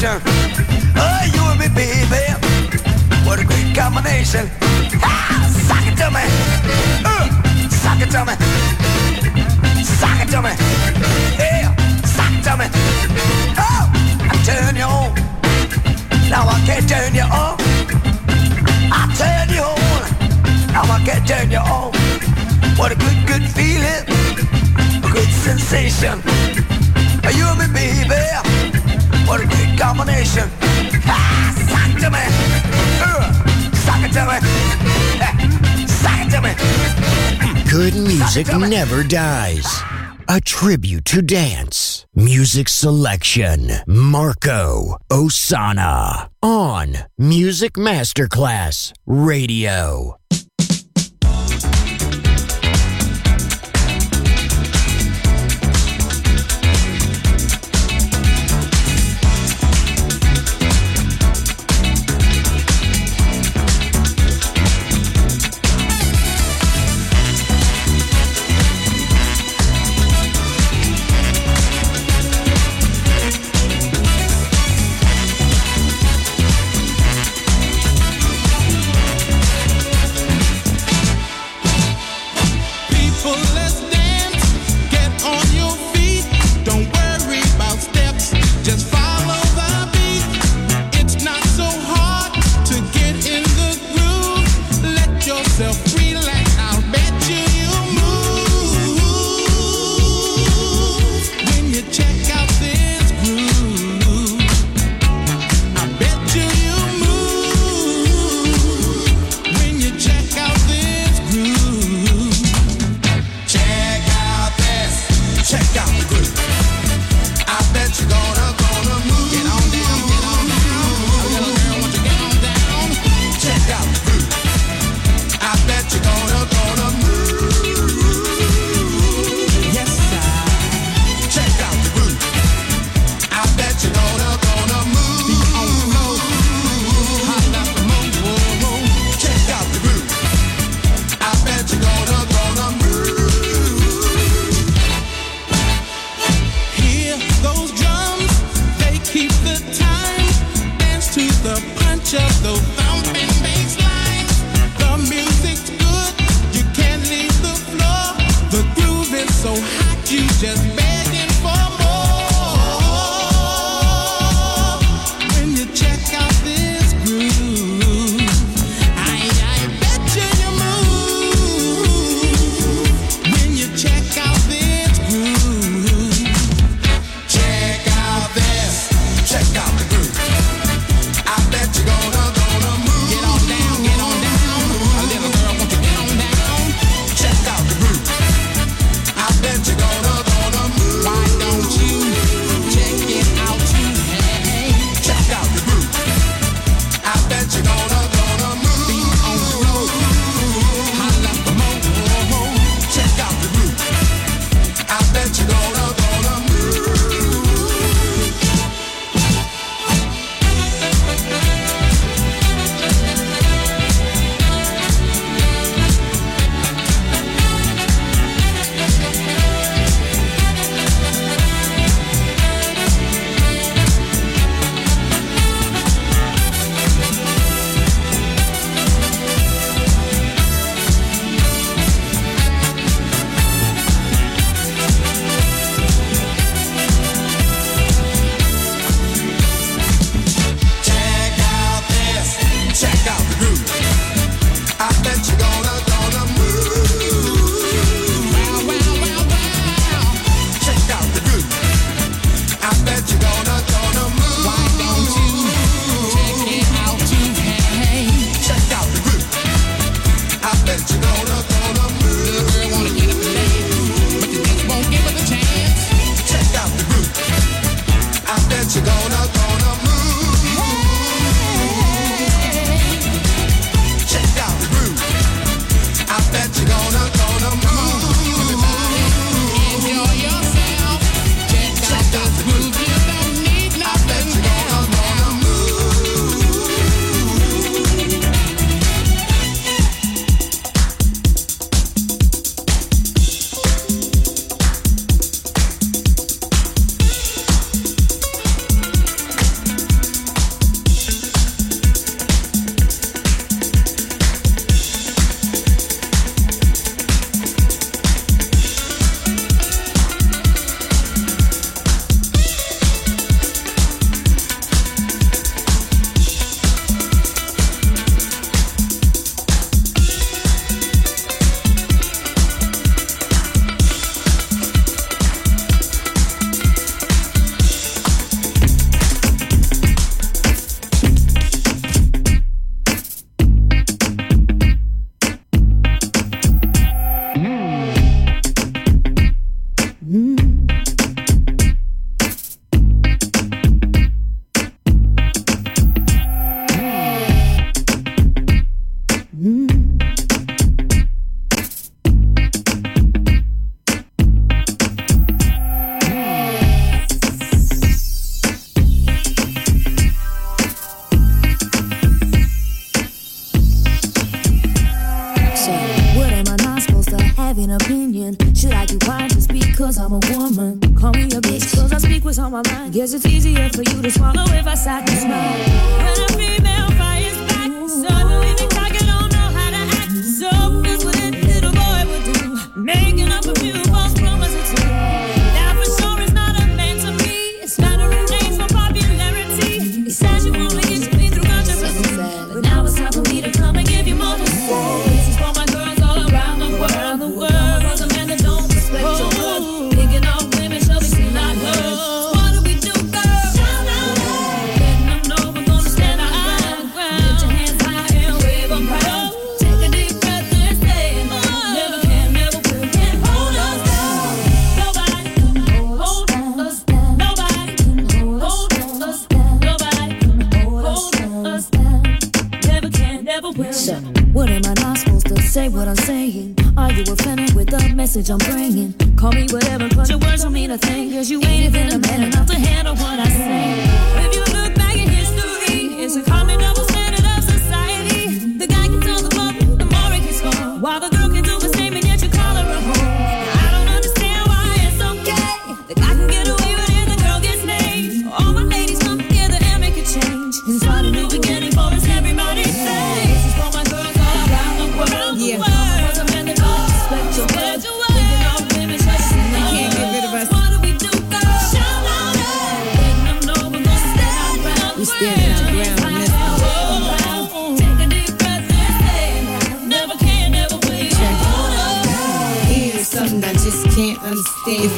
[0.00, 0.22] Sensation.
[0.96, 2.22] Oh, you and me, baby.
[3.26, 4.48] What a great combination.
[5.02, 6.24] Ah, suck it to me.
[7.04, 7.28] Uh,
[7.68, 8.34] suck it to me.
[9.84, 10.52] Suck it to me.
[11.38, 11.74] Yeah,
[12.04, 12.66] suck it to me.
[13.58, 13.84] Oh,
[14.24, 15.14] I turn you on.
[16.30, 17.56] Now I can turn you on.
[18.92, 20.02] I turn you on.
[20.72, 21.92] Now I can turn you on.
[22.76, 24.04] What a good, good feeling.
[25.04, 26.22] A good sensation.
[27.36, 28.99] You and me, baby?
[29.30, 30.50] What a great combination.
[31.06, 32.24] Ah, suck to me.
[33.00, 33.30] Uh,
[33.78, 34.38] suck it to me.
[35.86, 37.70] Suck it to me.
[37.70, 39.82] Good music never dies.
[40.28, 42.06] A tribute to dance.
[42.12, 43.70] Music selection.
[43.86, 46.28] Marco Ossanna.
[46.42, 50.19] On Music Masterclass Radio.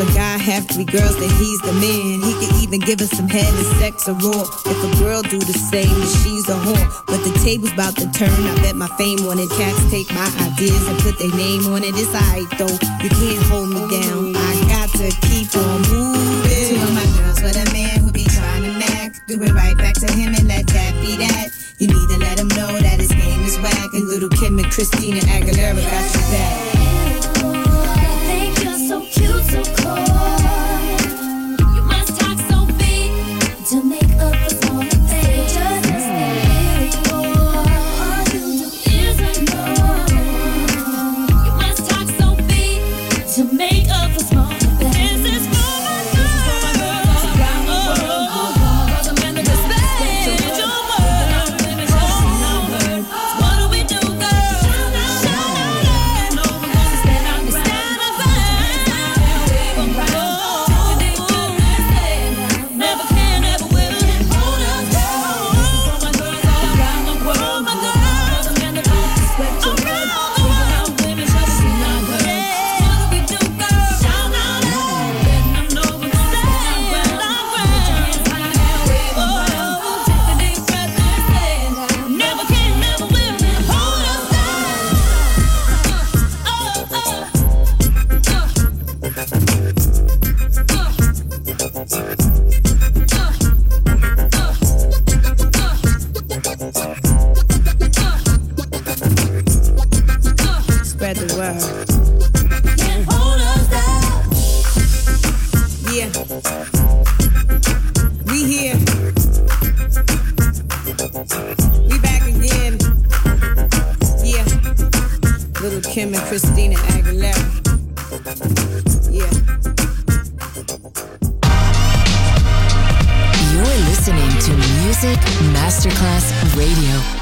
[0.03, 2.19] a guy have three girls, then he's the man.
[2.27, 4.43] He can even give us some head and sex a raw.
[4.67, 7.07] If a girl do the same, she's a whore.
[7.07, 8.31] But the table's about to turn.
[8.31, 9.51] I bet my fame wanted.
[9.51, 11.95] Cats take my ideas and put their name on it.
[11.95, 12.79] It's alright though.
[13.03, 14.35] You can't hold me down.
[14.35, 16.67] I got to keep on moving.
[16.67, 19.15] Two of my girls with a man who be trying to mac.
[19.27, 21.55] Do it right back to him and let that be that.
[21.79, 23.95] You need to let him know that his game is whack.
[23.95, 26.82] And little Kim and Christina Aguilera got your back.
[105.93, 106.11] here.
[108.25, 108.79] We here.
[111.89, 112.79] We back again.
[114.25, 114.47] Yeah.
[115.61, 117.45] Lil' Kim and Christina Aguilera.
[119.11, 119.33] Yeah.
[123.53, 125.19] You're listening to Music
[125.53, 127.22] Masterclass Radio.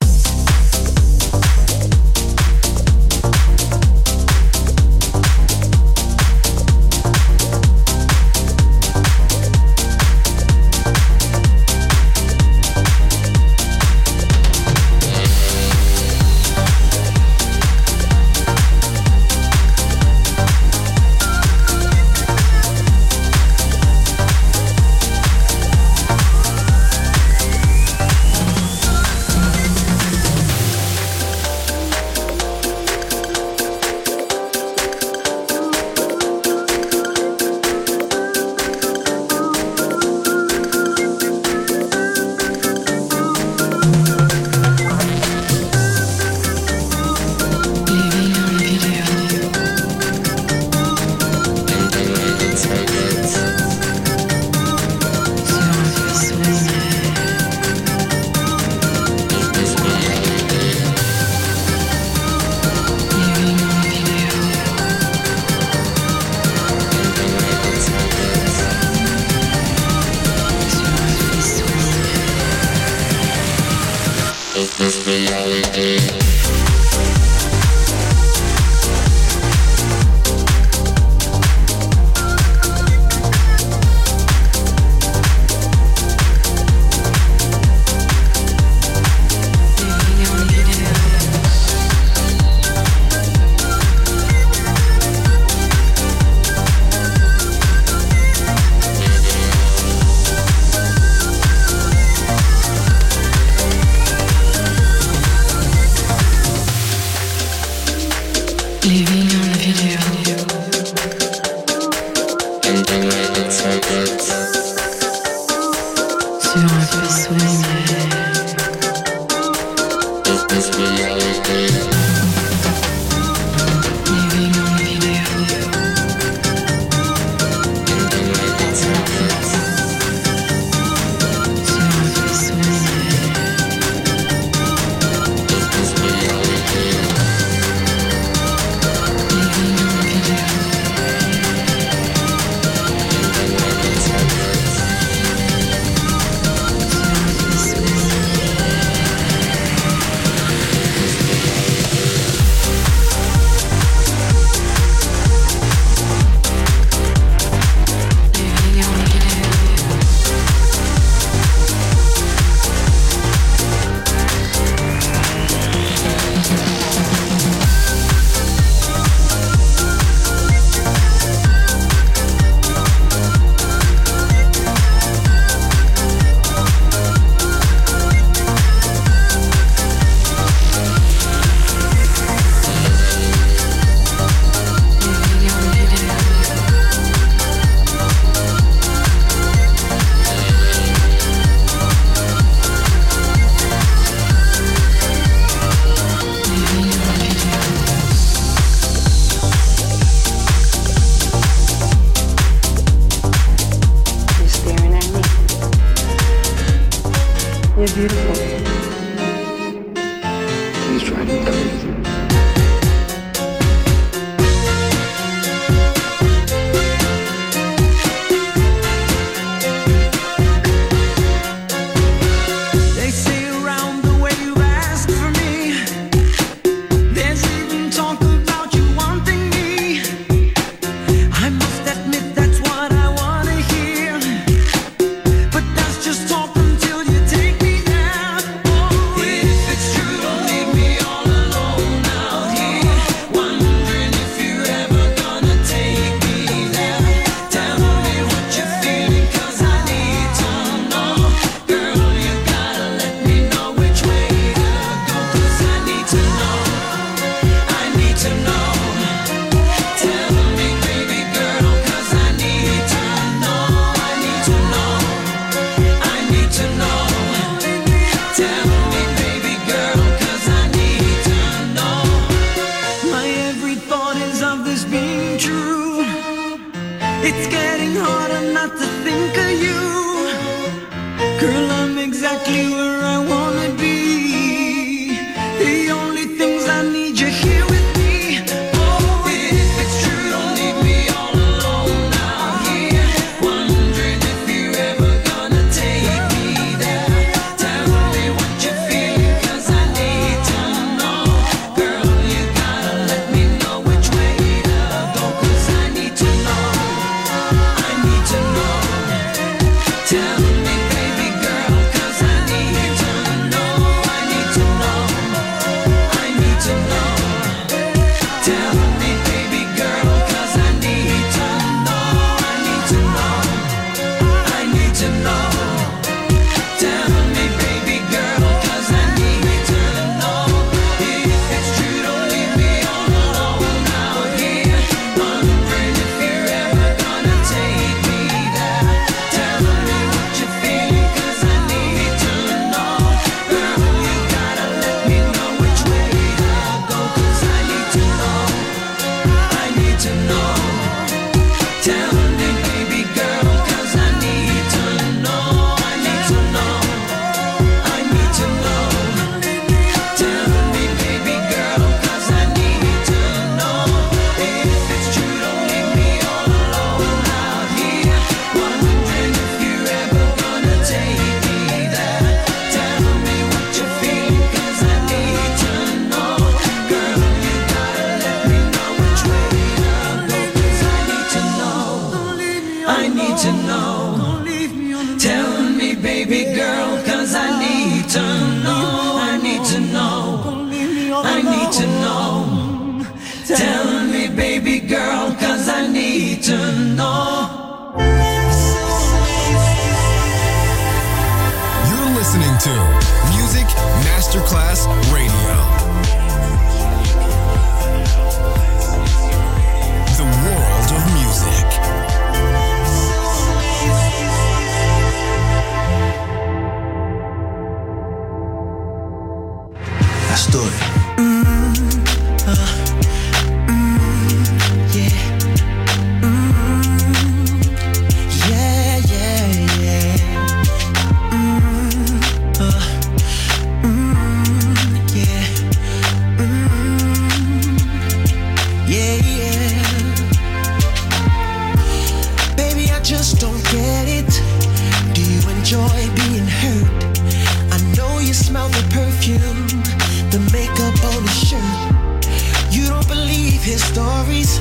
[453.61, 454.59] believe his stories.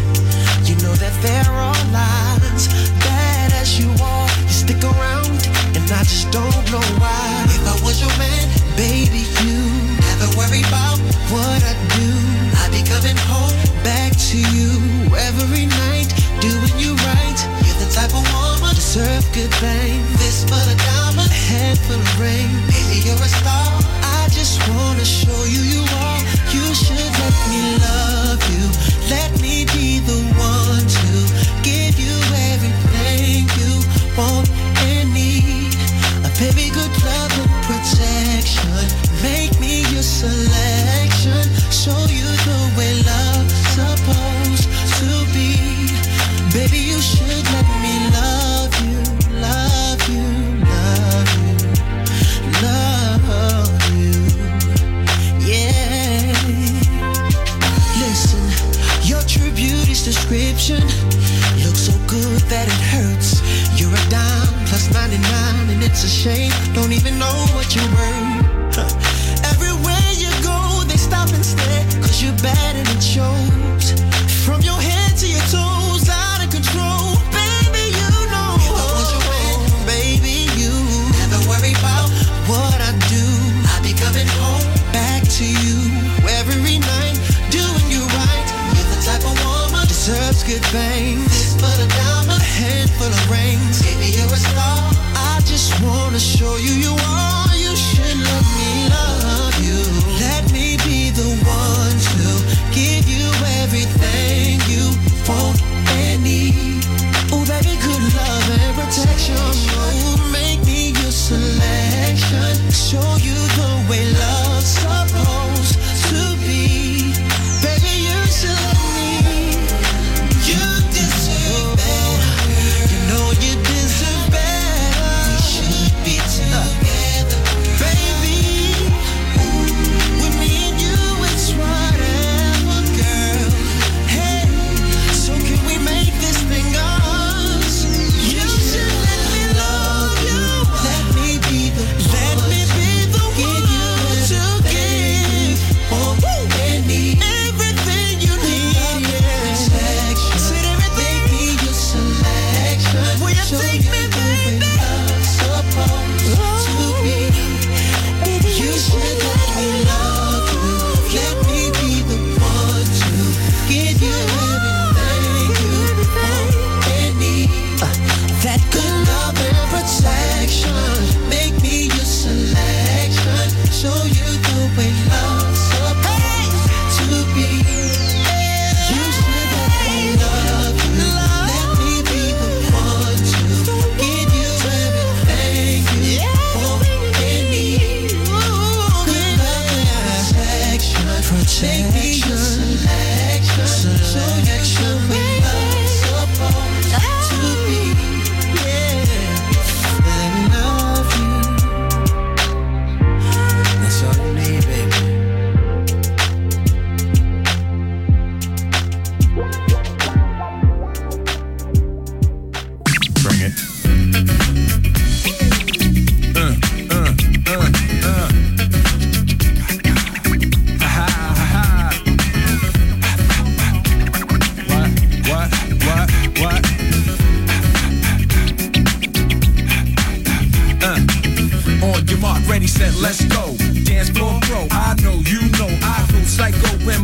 [0.69, 2.69] You know that they're all lies.
[3.01, 5.41] Bad as you are, you stick around,
[5.77, 7.45] and I just don't know why.
[7.49, 9.61] If I was your man, baby, you
[10.09, 10.99] never worry about
[11.33, 12.11] what I do.
[12.61, 14.71] I'd be coming home back to you
[15.17, 16.09] every night,
[16.41, 17.39] doing you right.
[17.65, 19.80] You're the type of woman to deserve good things.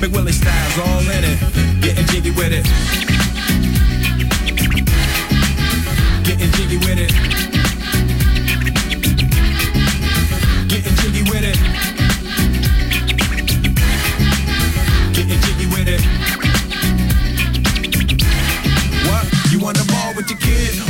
[0.00, 1.38] Big style's all in it.
[1.82, 2.64] Getting jiggy with it.
[6.24, 7.12] Getting jiggy with it.
[10.68, 11.58] Getting jiggy with it.
[15.14, 16.02] Getting jiggy with it.
[19.08, 19.24] What?
[19.50, 20.89] You on the ball with your kid?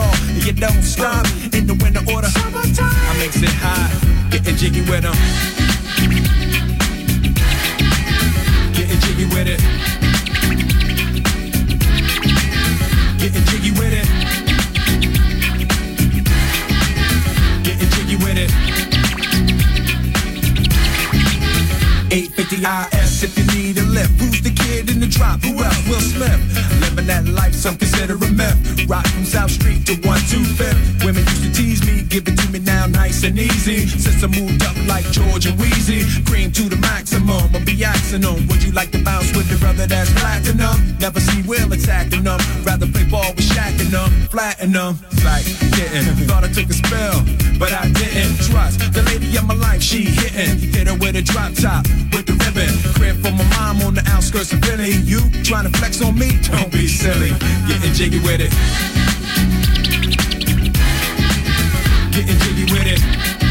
[0.01, 2.27] And you don't stop in the winter order.
[2.27, 3.89] I makes it high,
[4.29, 5.15] getting jiggy with them.
[8.73, 9.59] Getting jiggy with it.
[13.19, 14.07] Getting jiggy with it.
[17.63, 18.90] Getting jiggy with it.
[22.41, 24.19] 850 IS if you need a lift.
[24.19, 25.41] Who's the kid in the drop?
[25.41, 25.77] Who else?
[25.87, 26.41] Will Smith.
[26.81, 28.89] Living that life, some consider a myth.
[28.89, 31.05] Rock from South Street to 125th.
[31.05, 33.85] Women used to tease me, give it to me now nice and easy.
[33.85, 37.45] Since I moved up like George and Weezy, cream to the maximum.
[37.83, 40.97] Asking them, would you like to bounce with the brother that's platinum?
[40.99, 42.39] Never see Will attacking them.
[42.63, 44.99] Rather play ball with Shaq and them, flatten them.
[45.25, 47.25] Like, getting, thought I took a spell,
[47.57, 49.81] but I didn't trust the lady of my life.
[49.81, 52.69] She hitting, hit her with a drop top with the ribbon.
[52.93, 54.91] Crib for my mom on the outskirts of Philly.
[55.01, 56.37] You trying to flex on me?
[56.43, 57.31] Don't be silly.
[57.67, 58.51] Getting jiggy with it.
[62.13, 63.50] Getting jiggy with it.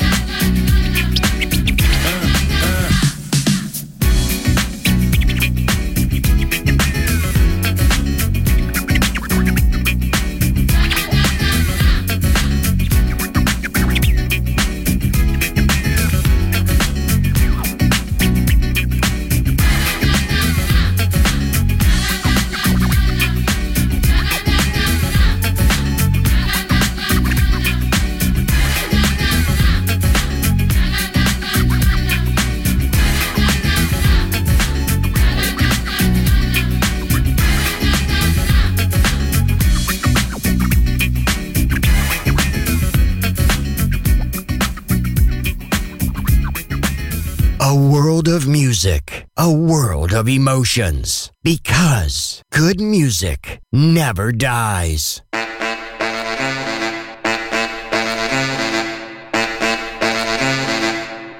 [49.41, 51.31] A world of emotions.
[51.41, 55.23] Because good music never dies.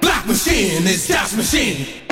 [0.02, 2.11] Black machine is Dash machine.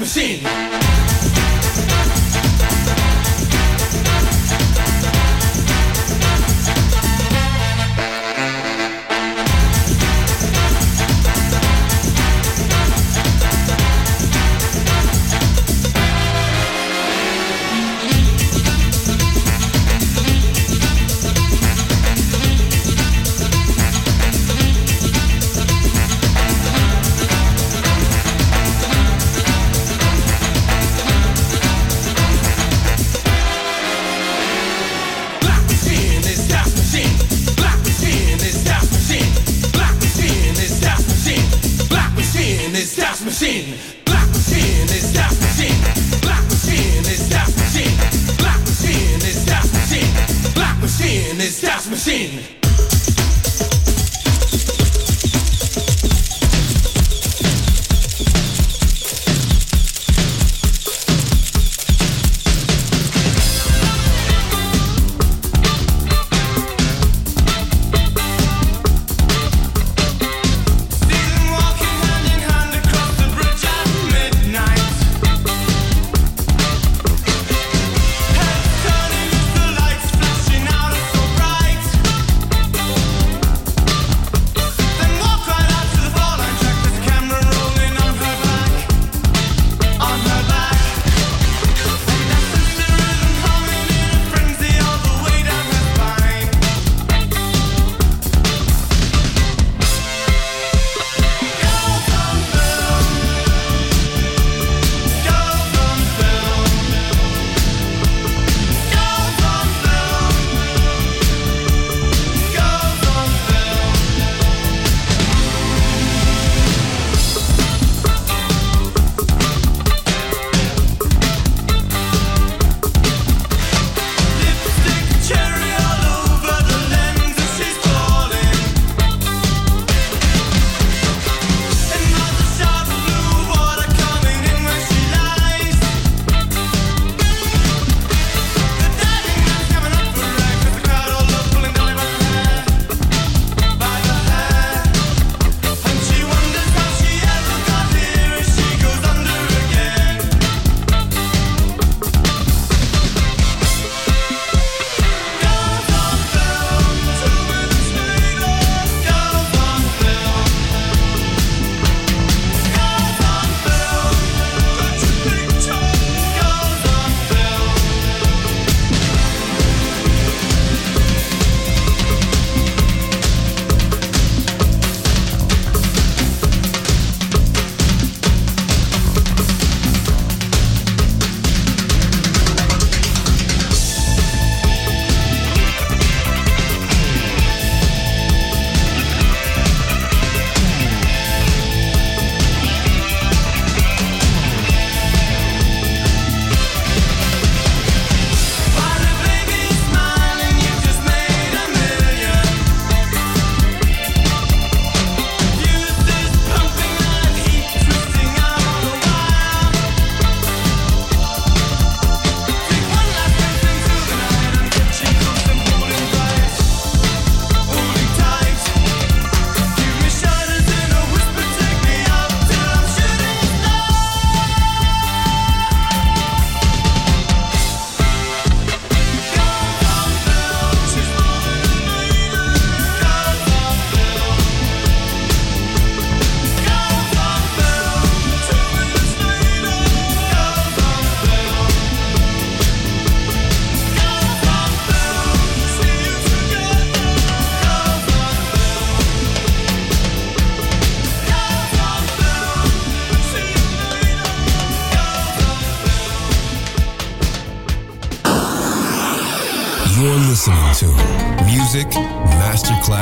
[0.00, 0.99] Machine.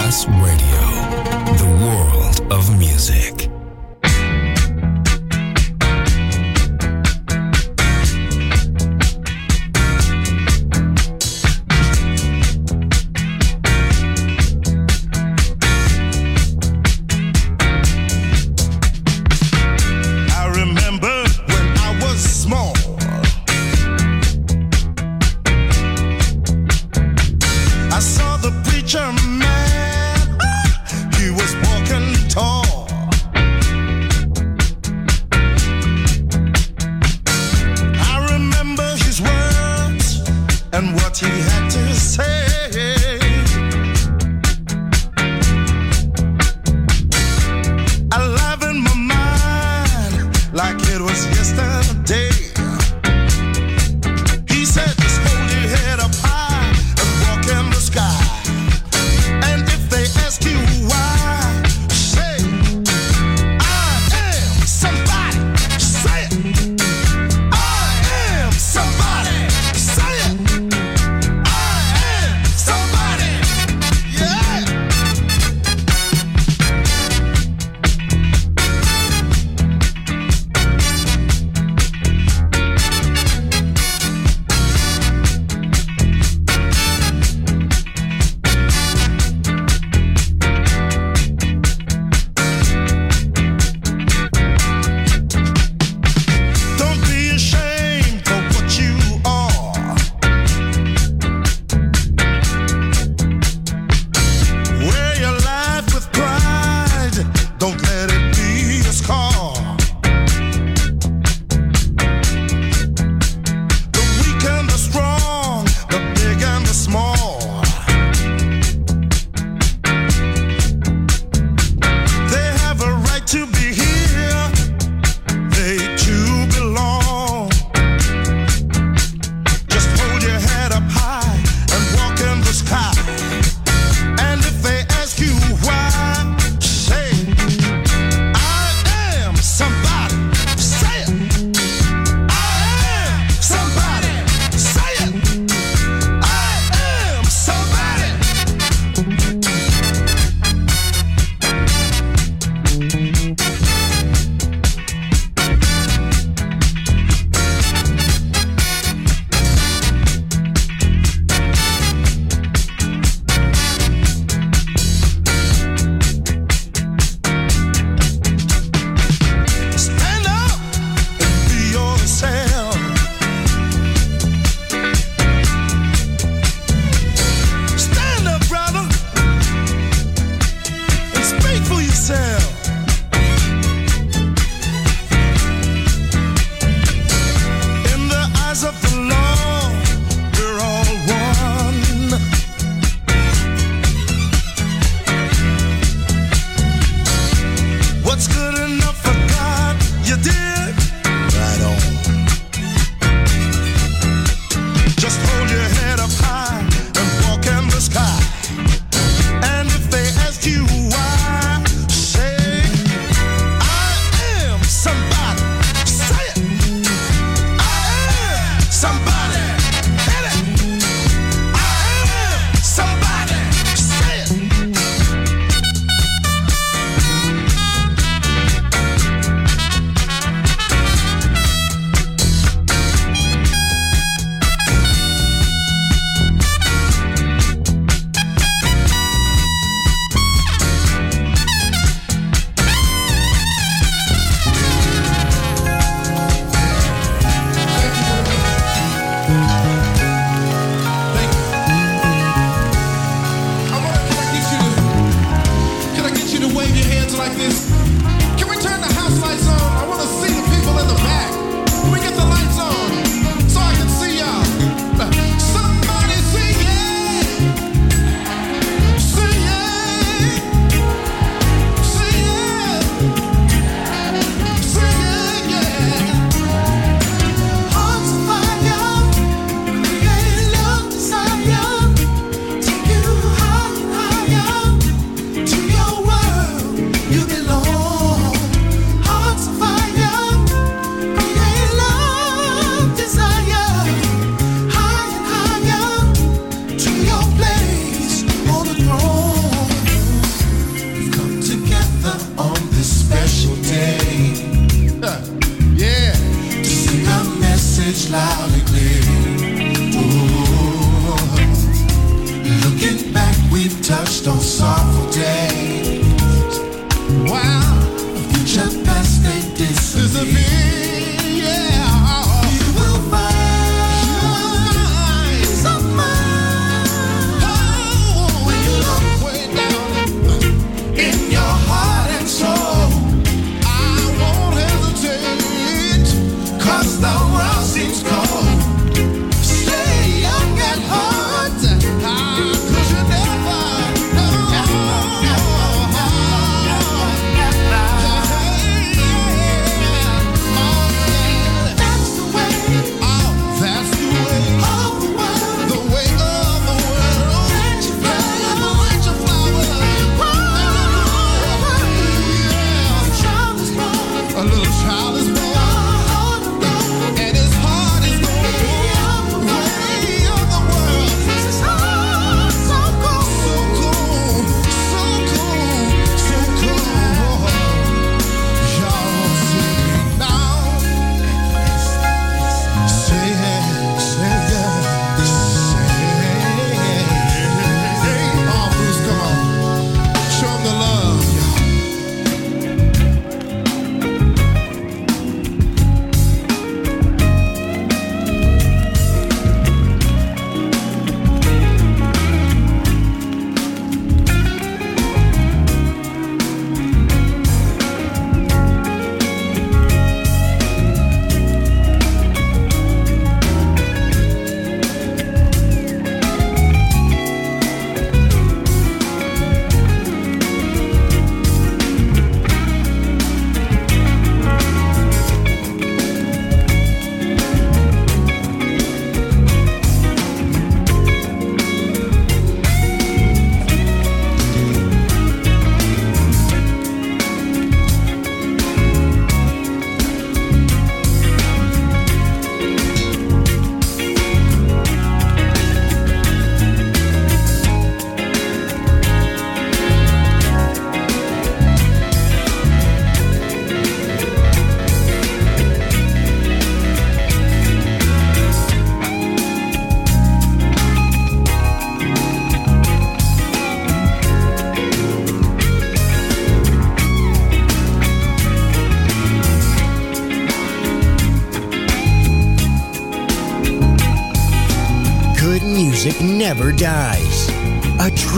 [0.08, 0.87] Radio.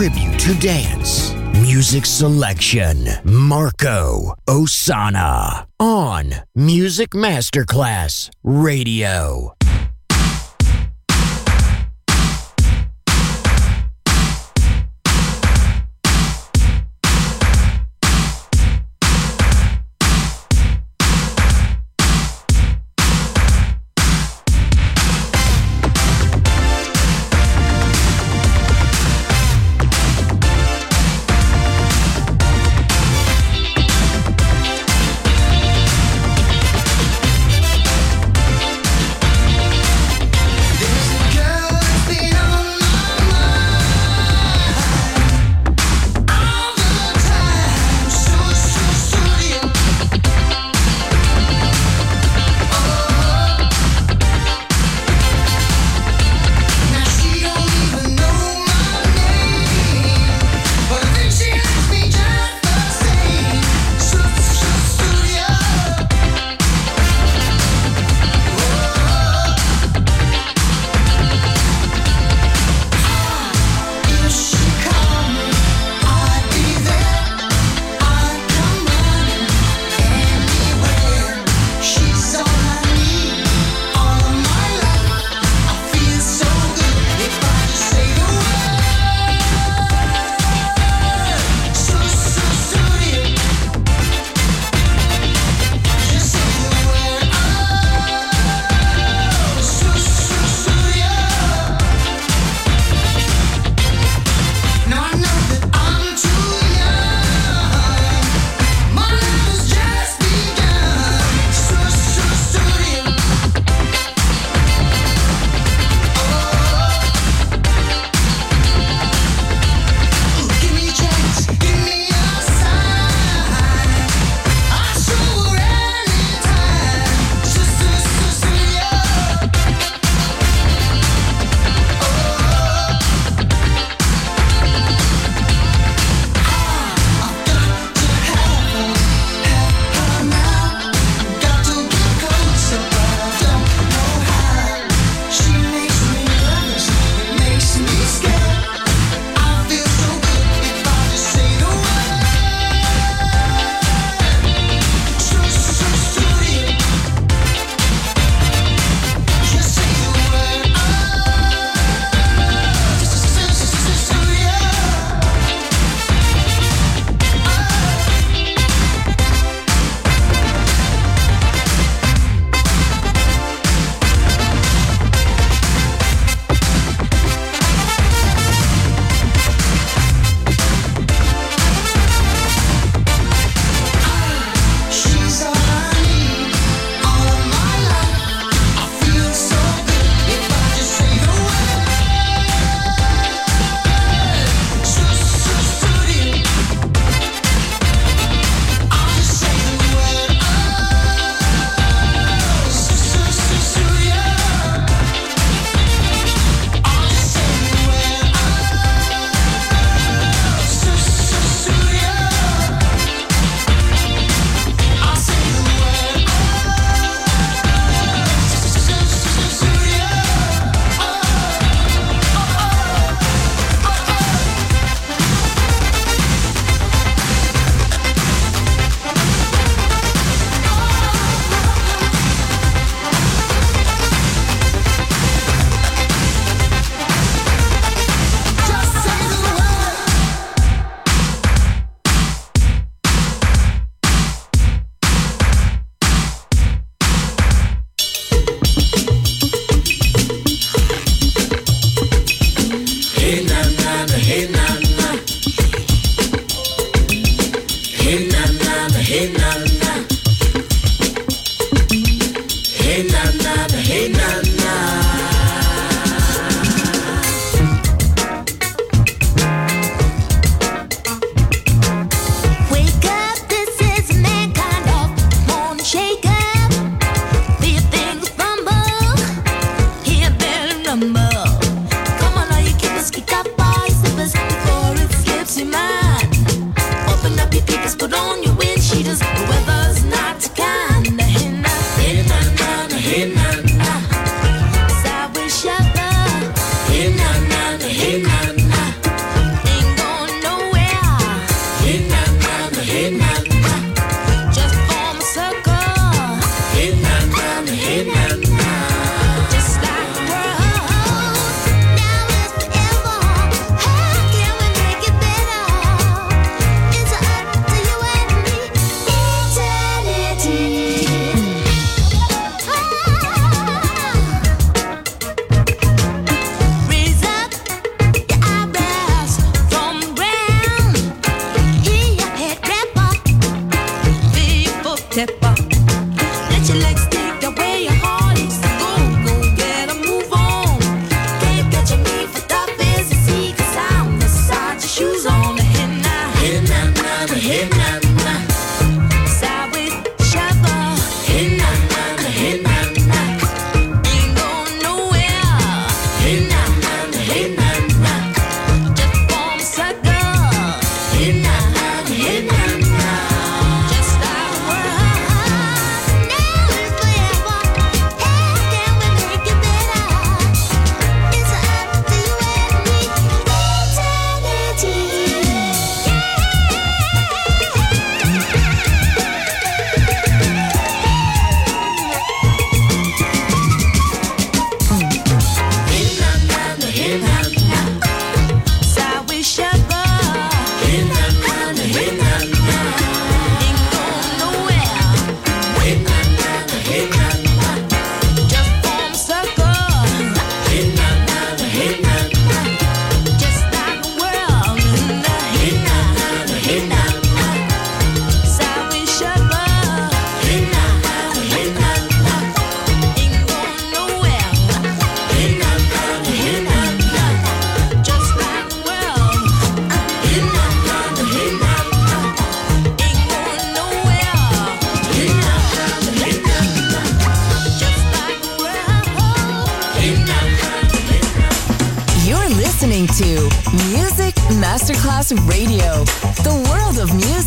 [0.01, 1.35] Tribute to dance.
[1.61, 9.60] Music selection Marco Ossanna on Music Masterclass Radio.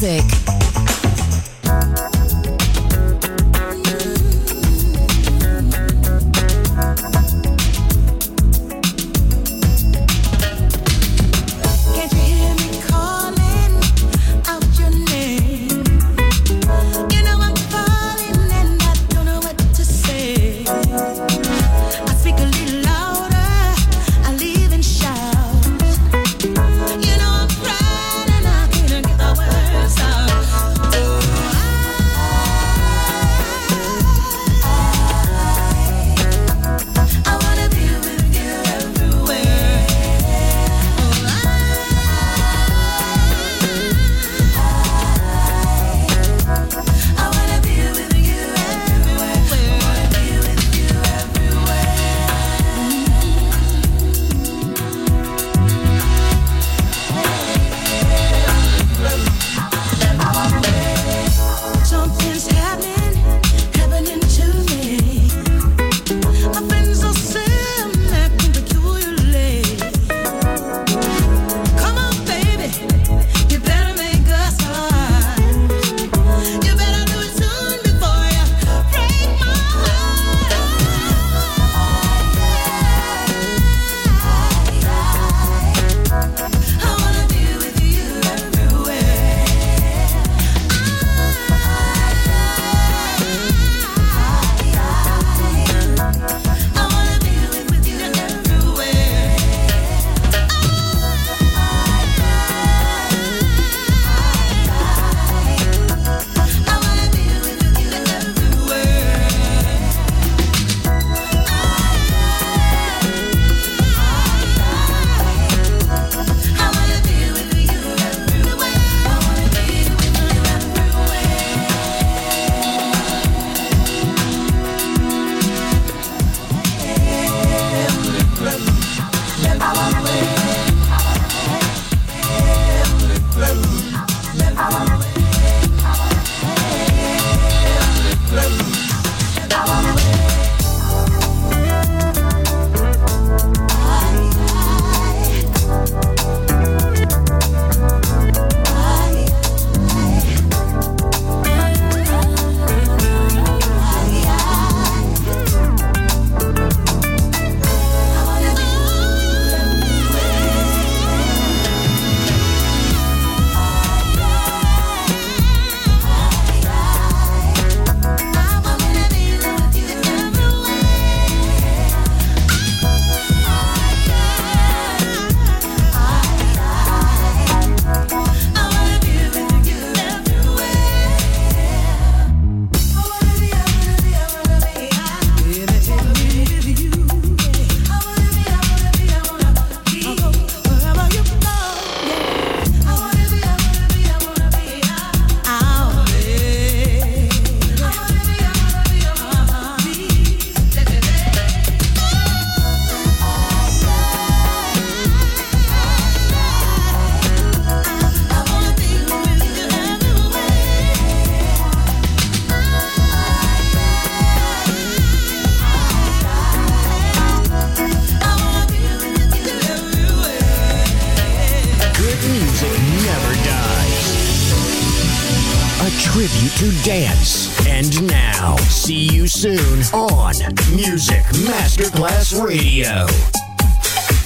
[0.03, 0.52] Music.
[232.43, 233.32] Radio.